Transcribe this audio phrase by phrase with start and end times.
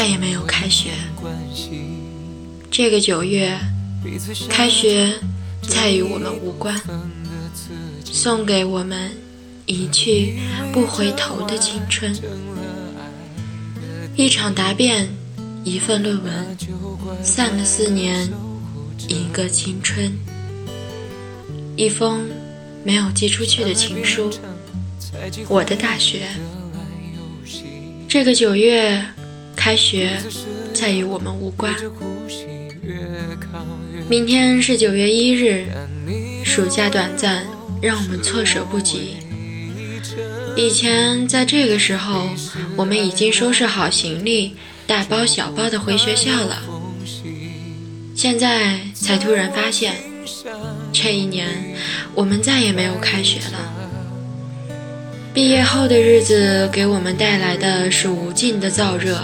[0.00, 0.92] 再也没有开学。
[2.70, 3.54] 这个九月，
[4.48, 5.12] 开学
[5.60, 6.74] 再与我们无关。
[8.02, 9.12] 送给我们
[9.66, 10.38] 一去
[10.72, 12.10] 不回头的青春。
[14.16, 15.06] 一场答辩，
[15.64, 16.56] 一份论文，
[17.22, 18.26] 散了四年，
[19.06, 20.10] 一个青春。
[21.76, 22.26] 一封
[22.82, 24.30] 没有寄出去的情书，
[25.46, 26.26] 我的大学。
[28.08, 29.04] 这个九月，
[29.60, 30.16] 开学
[30.72, 31.74] 再与我们无关。
[34.08, 35.66] 明天是九月一日，
[36.42, 37.44] 暑假短暂，
[37.82, 39.16] 让我们措手不及。
[40.56, 42.30] 以前在这个时候，
[42.74, 44.56] 我们已经收拾好行李，
[44.86, 46.62] 大包小包的回学校了。
[48.14, 49.92] 现在才突然发现，
[50.90, 51.46] 这一年
[52.14, 53.76] 我们再也没有开学了。
[55.34, 59.22] 毕业后的日子给我们带来的是无尽的燥热，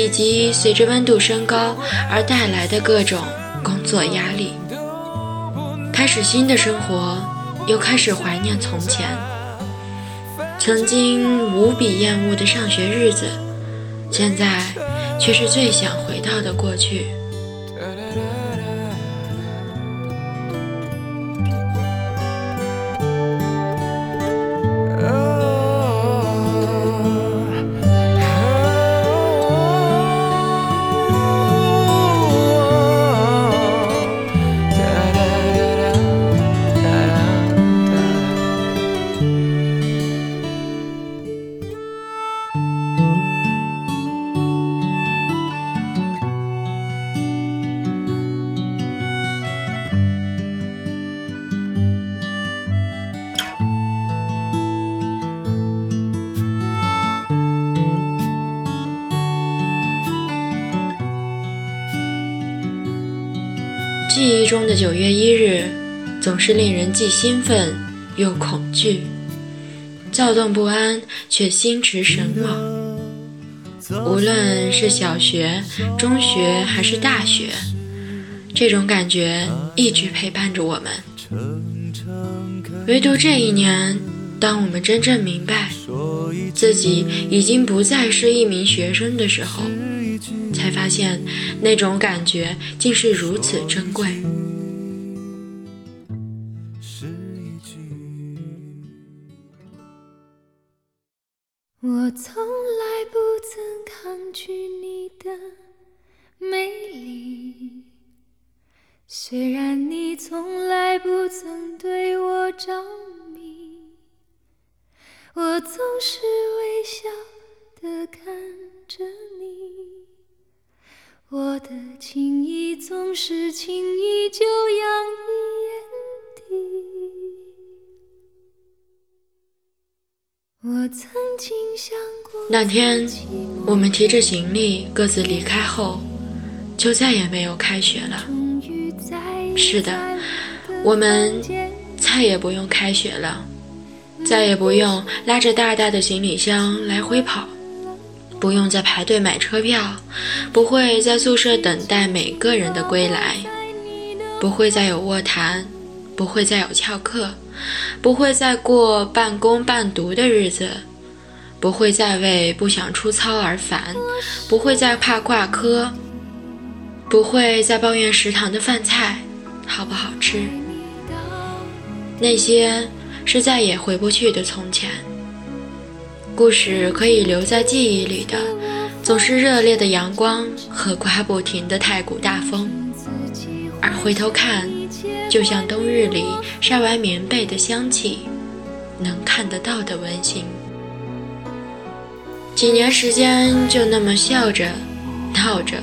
[0.00, 1.76] 以及随着温度升高
[2.10, 3.18] 而带来的各种
[3.62, 4.54] 工作压力。
[5.92, 7.18] 开始新的生活，
[7.66, 9.06] 又开始怀念从前，
[10.58, 13.26] 曾经无比厌恶的上学日子，
[14.10, 14.62] 现在
[15.20, 17.06] 却是最想回到的过去。
[64.50, 65.62] 中的九月一日，
[66.20, 67.72] 总是令人既兴奋
[68.16, 69.02] 又恐惧，
[70.10, 74.04] 躁动不安却心驰神往。
[74.04, 75.62] 无论是小学、
[75.96, 77.50] 中学还是大学，
[78.52, 80.90] 这种感觉一直陪伴着我们。
[82.88, 83.96] 唯独这一年，
[84.40, 85.70] 当我们真正明白
[86.52, 89.62] 自己已经不再是一名学生的时候。
[90.60, 91.18] 才发现，
[91.62, 94.06] 那种感觉竟是如此珍贵。
[101.82, 105.30] 我从来不曾抗拒你的
[106.38, 107.84] 美丽，
[109.06, 112.84] 虽然你从来不曾对我着
[113.32, 113.78] 迷，
[115.32, 116.20] 我总是
[116.58, 117.08] 微笑
[117.80, 118.26] 的看
[118.86, 119.29] 着。
[121.32, 121.68] 我的
[122.00, 125.30] 情意总是轻易就洋溢
[125.68, 125.72] 眼
[126.34, 126.42] 底。
[130.64, 131.08] 我曾
[131.38, 133.08] 经想过，那天
[133.64, 136.00] 我们提着行李各自离开后，
[136.76, 138.26] 就再也没有开学了。
[139.56, 139.96] 是的，
[140.82, 141.40] 我们
[141.96, 143.46] 再也不用开学了，
[144.26, 147.46] 再也不用拉着大大的行李箱来回跑。
[148.40, 149.96] 不用再排队买车票，
[150.50, 153.36] 不会在宿舍等待每个人的归来，
[154.40, 155.66] 不会再有卧谈，
[156.16, 157.34] 不会再有翘课，
[158.00, 160.70] 不会再过半工半读的日子，
[161.60, 163.94] 不会再为不想出操而烦，
[164.48, 165.92] 不会再怕挂科，
[167.10, 169.18] 不会再抱怨食堂的饭菜
[169.66, 170.40] 好不好吃。
[172.18, 172.88] 那些
[173.26, 174.90] 是再也回不去的从前。
[176.40, 178.38] 故事可以留在记忆里的，
[179.02, 182.66] 总是热烈的阳光和刮不停的太古大风，
[183.82, 184.66] 而回头看，
[185.28, 186.24] 就像冬日里
[186.58, 188.20] 晒完棉被的香气，
[188.98, 190.46] 能看得到的温馨。
[192.54, 194.72] 几年时间就那么笑着、
[195.34, 195.76] 闹着、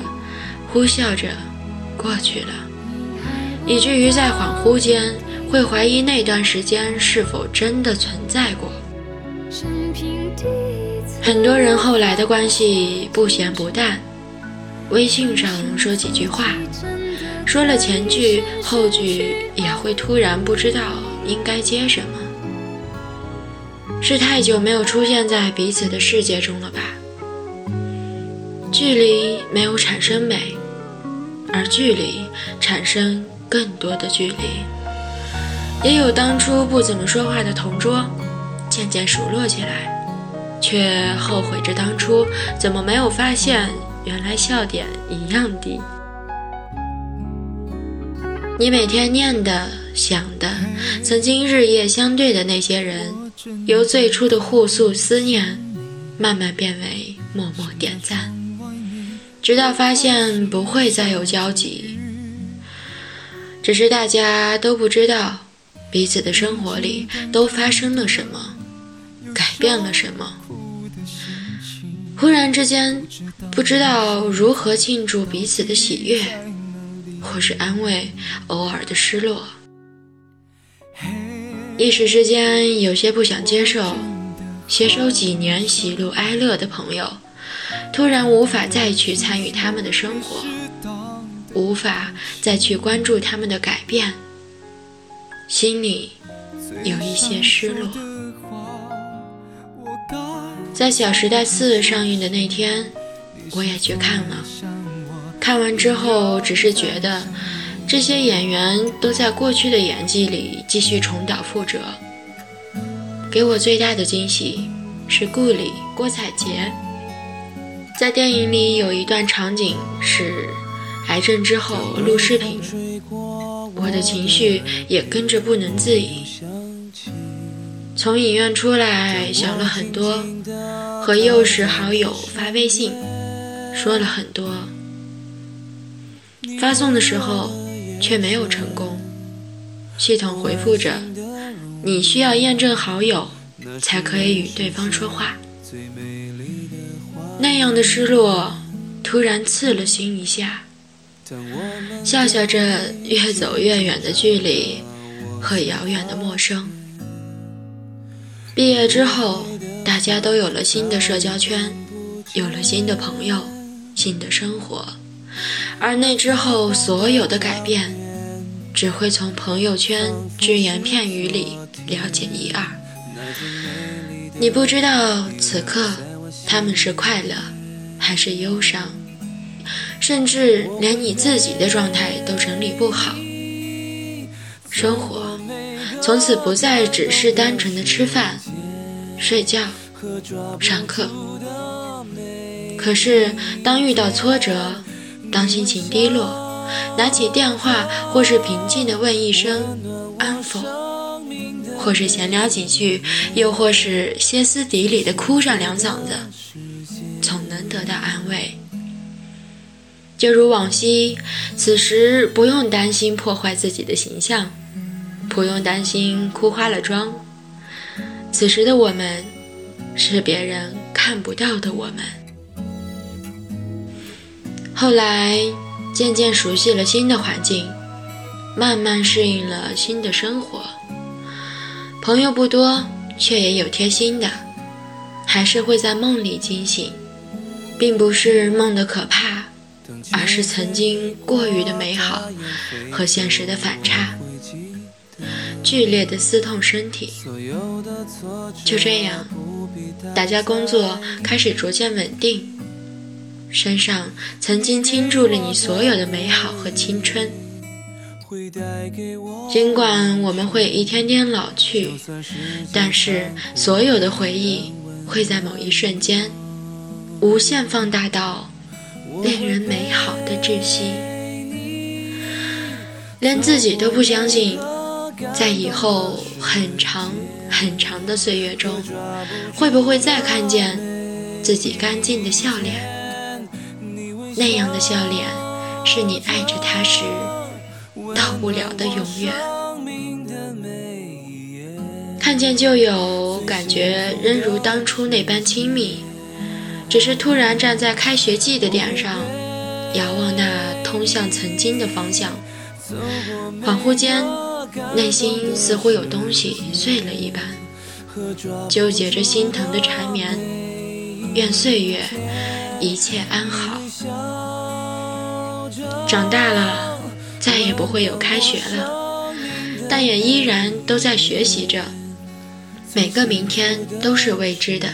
[0.72, 1.28] 呼啸着
[1.96, 2.52] 过去了，
[3.64, 5.14] 以至于在恍惚间
[5.52, 8.72] 会怀疑那段时间是否真的存在过。
[11.28, 14.00] 很多人后来的关系不咸不淡，
[14.88, 16.54] 微信上说几句话，
[17.44, 20.80] 说了前句后句也会突然不知道
[21.26, 22.18] 应该接什么。
[24.00, 26.80] 是太久没有出现在彼此的世界中了吧？
[28.72, 30.56] 距离没有产生美，
[31.52, 32.24] 而距离
[32.58, 34.34] 产生更多的距离。
[35.84, 38.02] 也有当初不怎么说话的同桌。
[38.70, 39.97] 渐渐熟络起来，
[40.60, 42.26] 却后悔着当初
[42.58, 43.68] 怎么没有发现，
[44.04, 45.80] 原来笑点一样低。
[48.58, 50.50] 你每天念的、想的，
[51.02, 53.14] 曾经日夜相对的那些人，
[53.66, 55.56] 由最初的互诉思念，
[56.18, 58.34] 慢慢变为默默点赞，
[59.40, 61.96] 直到发现不会再有交集。
[63.62, 65.38] 只是大家都不知道，
[65.92, 68.56] 彼此的生活里都发生了什么，
[69.58, 70.36] 变了什么。
[72.16, 73.06] 忽然之间，
[73.50, 76.22] 不知道如何庆祝彼此的喜悦。
[77.20, 78.12] 或是安慰
[78.46, 79.48] 偶尔的失落，
[81.76, 83.96] 一时之间有些不想接受，
[84.68, 87.12] 携手几年喜怒哀乐的朋友，
[87.92, 90.46] 突然无法再去参与他们的生活，
[91.54, 94.14] 无法再去关注他们的改变，
[95.48, 96.12] 心里
[96.84, 98.07] 有一些失落。
[100.78, 102.86] 在《小时代四》上映的那天，
[103.50, 104.44] 我也去看了。
[105.40, 107.20] 看完之后，只是觉得
[107.84, 111.80] 这些演员都在过去的演技里继续重蹈覆辙。
[113.28, 114.70] 给我最大的惊喜
[115.08, 116.72] 是顾里郭采洁，
[117.98, 120.48] 在电影里有一段场景是
[121.08, 123.02] 癌症之后录视频，
[123.74, 126.22] 我的情绪也跟着不能自已。
[127.98, 130.24] 从影院出来想了很多，
[131.02, 132.92] 和幼时好友发微信
[133.74, 134.54] 说了很多。
[136.60, 137.50] 发送的时候
[138.00, 139.00] 却没有成功，
[139.98, 141.02] 系统回复着
[141.82, 143.28] ：“你需要验证好友
[143.82, 145.36] 才可以与对方说话。”
[147.40, 148.56] 那样的失落
[149.02, 150.62] 突然刺了心一下，
[152.04, 154.84] 笑笑着越走越远的距离
[155.42, 156.70] 和遥远的陌生。
[158.58, 159.46] 毕业之后，
[159.84, 161.72] 大家都有了新的社交圈，
[162.32, 163.40] 有了新的朋友，
[163.94, 164.84] 新的生活。
[165.78, 167.96] 而那之后，所有的改变，
[168.74, 171.56] 只会从朋友圈只言片语里
[171.86, 172.66] 了解一二。
[174.40, 175.92] 你不知道此刻
[176.44, 177.36] 他们是快乐
[177.96, 178.92] 还是忧伤，
[180.00, 183.14] 甚至连你自己的状态都整理不好。
[184.68, 185.27] 生活
[186.08, 188.40] 从此不再只是单纯的吃饭、
[189.18, 189.60] 睡觉、
[190.58, 191.06] 上课。
[192.78, 193.30] 可是
[193.62, 194.72] 当遇到挫折，
[195.30, 196.66] 当心情低落，
[196.96, 199.62] 拿起电话，或是平静的问一声
[200.18, 200.64] “安否”，
[201.76, 203.02] 或是闲聊几句，
[203.34, 206.14] 又或是歇斯底里的哭上两嗓子，
[207.20, 208.54] 总能得到安慰。
[210.16, 211.18] 就如往昔，
[211.54, 214.50] 此时不用担心破坏自己的形象，
[215.38, 217.14] 不用担心哭花了妆。
[218.32, 219.24] 此时的我们，
[219.94, 221.98] 是别人看不到的我们。
[224.74, 225.38] 后来
[225.94, 227.70] 渐渐熟悉了新的环境，
[228.56, 230.64] 慢慢适应了新的生活。
[232.02, 232.84] 朋友不多，
[233.16, 234.28] 却也有贴心的，
[235.24, 236.92] 还是会在梦里惊醒，
[237.78, 239.44] 并不是梦的可怕，
[240.10, 242.28] 而是曾经过于的美好
[242.90, 244.17] 和现实的反差，
[245.68, 247.12] 剧烈的撕痛身体。
[248.64, 249.26] 就这样，
[250.14, 252.54] 大家工作开始逐渐稳定。
[253.50, 254.10] 身上
[254.40, 257.30] 曾经倾注了你所有的美好和青春，
[259.50, 261.90] 尽管我们会一天天老去，
[262.72, 264.72] 但是所有的回忆
[265.06, 266.30] 会在某一瞬间
[267.20, 268.50] 无限放大到
[269.22, 270.92] 令人美好的窒息，
[273.20, 274.58] 连自己都不相信，
[275.34, 277.12] 在以后很长
[277.50, 278.72] 很长的岁月中，
[279.54, 280.78] 会不会再看见
[281.42, 282.98] 自己干净的笑脸。
[284.36, 285.26] 那样的笑脸，
[285.84, 287.00] 是你爱着他时
[288.14, 289.32] 到不了的永远。
[292.20, 296.04] 看见就有感觉，仍如当初那般亲密。
[296.88, 299.18] 只是突然站在开学季的点上，
[299.94, 302.30] 遥望那通向曾经的方向，
[303.62, 304.24] 恍惚间，
[304.94, 307.42] 内心似乎有东西碎了一般，
[308.68, 310.38] 纠结着心疼的缠绵。
[311.34, 312.04] 愿岁月
[312.80, 313.80] 一切安好。
[316.08, 316.98] 长大了，
[317.38, 319.32] 再也不会有开学了，
[319.88, 321.84] 但也依然都在学习着。
[322.94, 324.88] 每个明天都是未知的，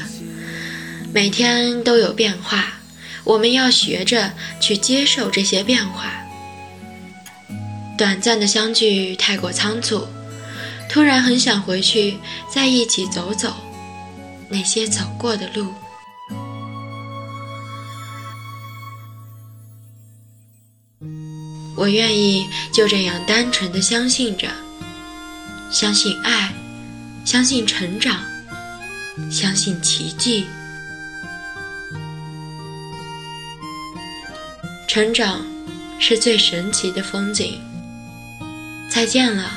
[1.12, 2.80] 每天都有变化，
[3.22, 6.23] 我们要学着去接受这些变化。
[7.96, 10.06] 短暂的相聚太过仓促，
[10.88, 12.18] 突然很想回去
[12.50, 13.54] 再一起走走，
[14.48, 15.72] 那些走过的路。
[21.76, 24.48] 我愿意就这样单纯的相信着，
[25.70, 26.52] 相信爱，
[27.24, 28.20] 相信成长，
[29.30, 30.46] 相信奇迹。
[34.88, 35.44] 成长
[35.98, 37.60] 是最神奇的风景。
[38.94, 39.50] 再见了，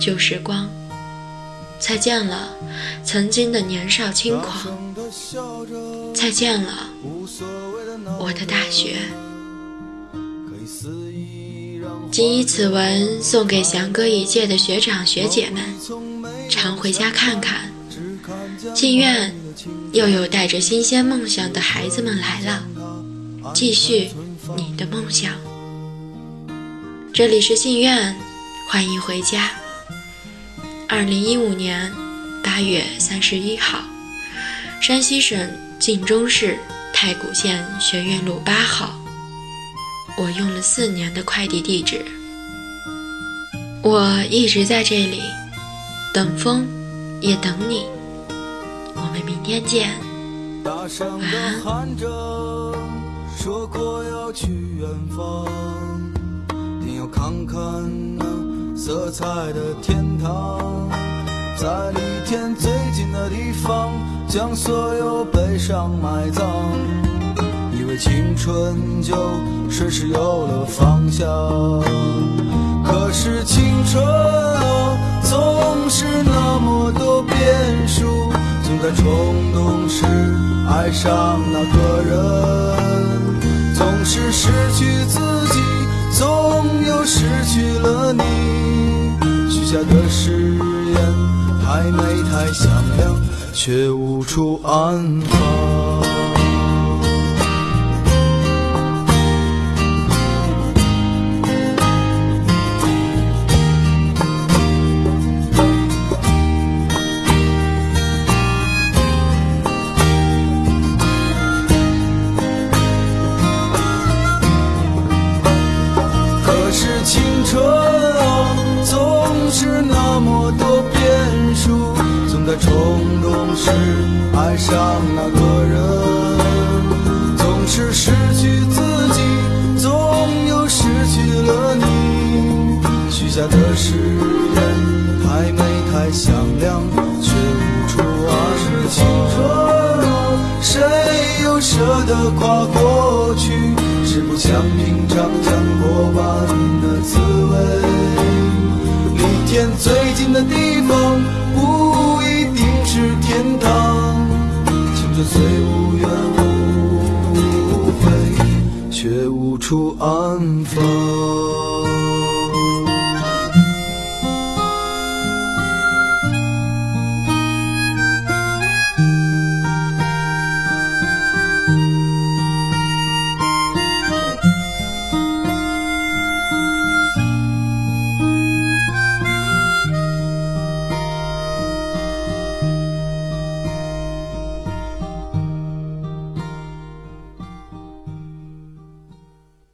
[0.00, 0.66] 旧时光；
[1.78, 2.56] 再见了，
[3.04, 4.74] 曾经的年少轻狂；
[6.14, 6.88] 再见了，
[8.18, 8.96] 我的大学。
[12.10, 15.62] 谨以此文送给翔哥一届的学长学姐们，
[16.48, 17.70] 常回家看看。
[18.74, 19.34] 进院，
[19.92, 22.64] 又有带着新鲜梦想的孩子们来了，
[23.52, 24.08] 继续
[24.56, 25.34] 你的梦想。
[27.12, 28.16] 这里是信院，
[28.68, 29.50] 欢迎回家。
[30.88, 31.92] 二零一五年
[32.42, 33.78] 八月三十一号，
[34.80, 36.58] 山西省晋中市
[36.92, 38.98] 太谷县学院路八号。
[40.18, 42.04] 我用了四年的快递地址，
[43.82, 45.22] 我一直在这里，
[46.12, 46.66] 等风，
[47.20, 47.86] 也等你。
[48.94, 49.90] 我们明天见，
[50.64, 50.88] 晚
[51.64, 51.88] 安。
[53.38, 54.46] 说过要去
[54.78, 55.46] 远方，
[56.84, 57.56] 定要看看
[58.11, 58.11] 那
[58.84, 60.90] 色彩的天堂，
[61.56, 63.92] 在离天最近的地方，
[64.26, 66.44] 将所有悲伤埋葬。
[67.72, 69.14] 以为青春就
[69.70, 71.24] 顺势有了方向，
[72.84, 78.32] 可是青春啊，总是那么多变数，
[78.64, 79.06] 总在冲
[79.54, 80.04] 动时
[80.68, 85.20] 爱上那个人，总是失去自
[85.52, 85.60] 己，
[86.18, 88.22] 总有失去了你，
[89.72, 90.96] 下的誓言
[91.64, 93.16] 太美太响亮，
[93.54, 96.41] 却无处安放。
[123.64, 123.70] 是
[124.36, 124.74] 爱上
[125.14, 125.74] 那个人，
[127.36, 128.80] 总是失去自
[129.12, 129.20] 己，
[129.78, 129.86] 总
[130.48, 131.84] 有失去了你。
[133.08, 134.56] 许下的誓言
[135.22, 136.82] 太美太响亮，
[137.22, 138.64] 却无处啊是，
[140.60, 140.82] 谁
[141.44, 141.78] 又舍
[142.08, 143.52] 得跨过去？
[144.04, 145.46] 是不想品尝浆
[145.80, 146.20] 过般
[146.82, 147.54] 的滋味。
[149.14, 151.21] 离天最近的地方。
[155.24, 156.40] 虽无怨无
[158.00, 158.10] 悔，
[158.90, 161.01] 却无处安放。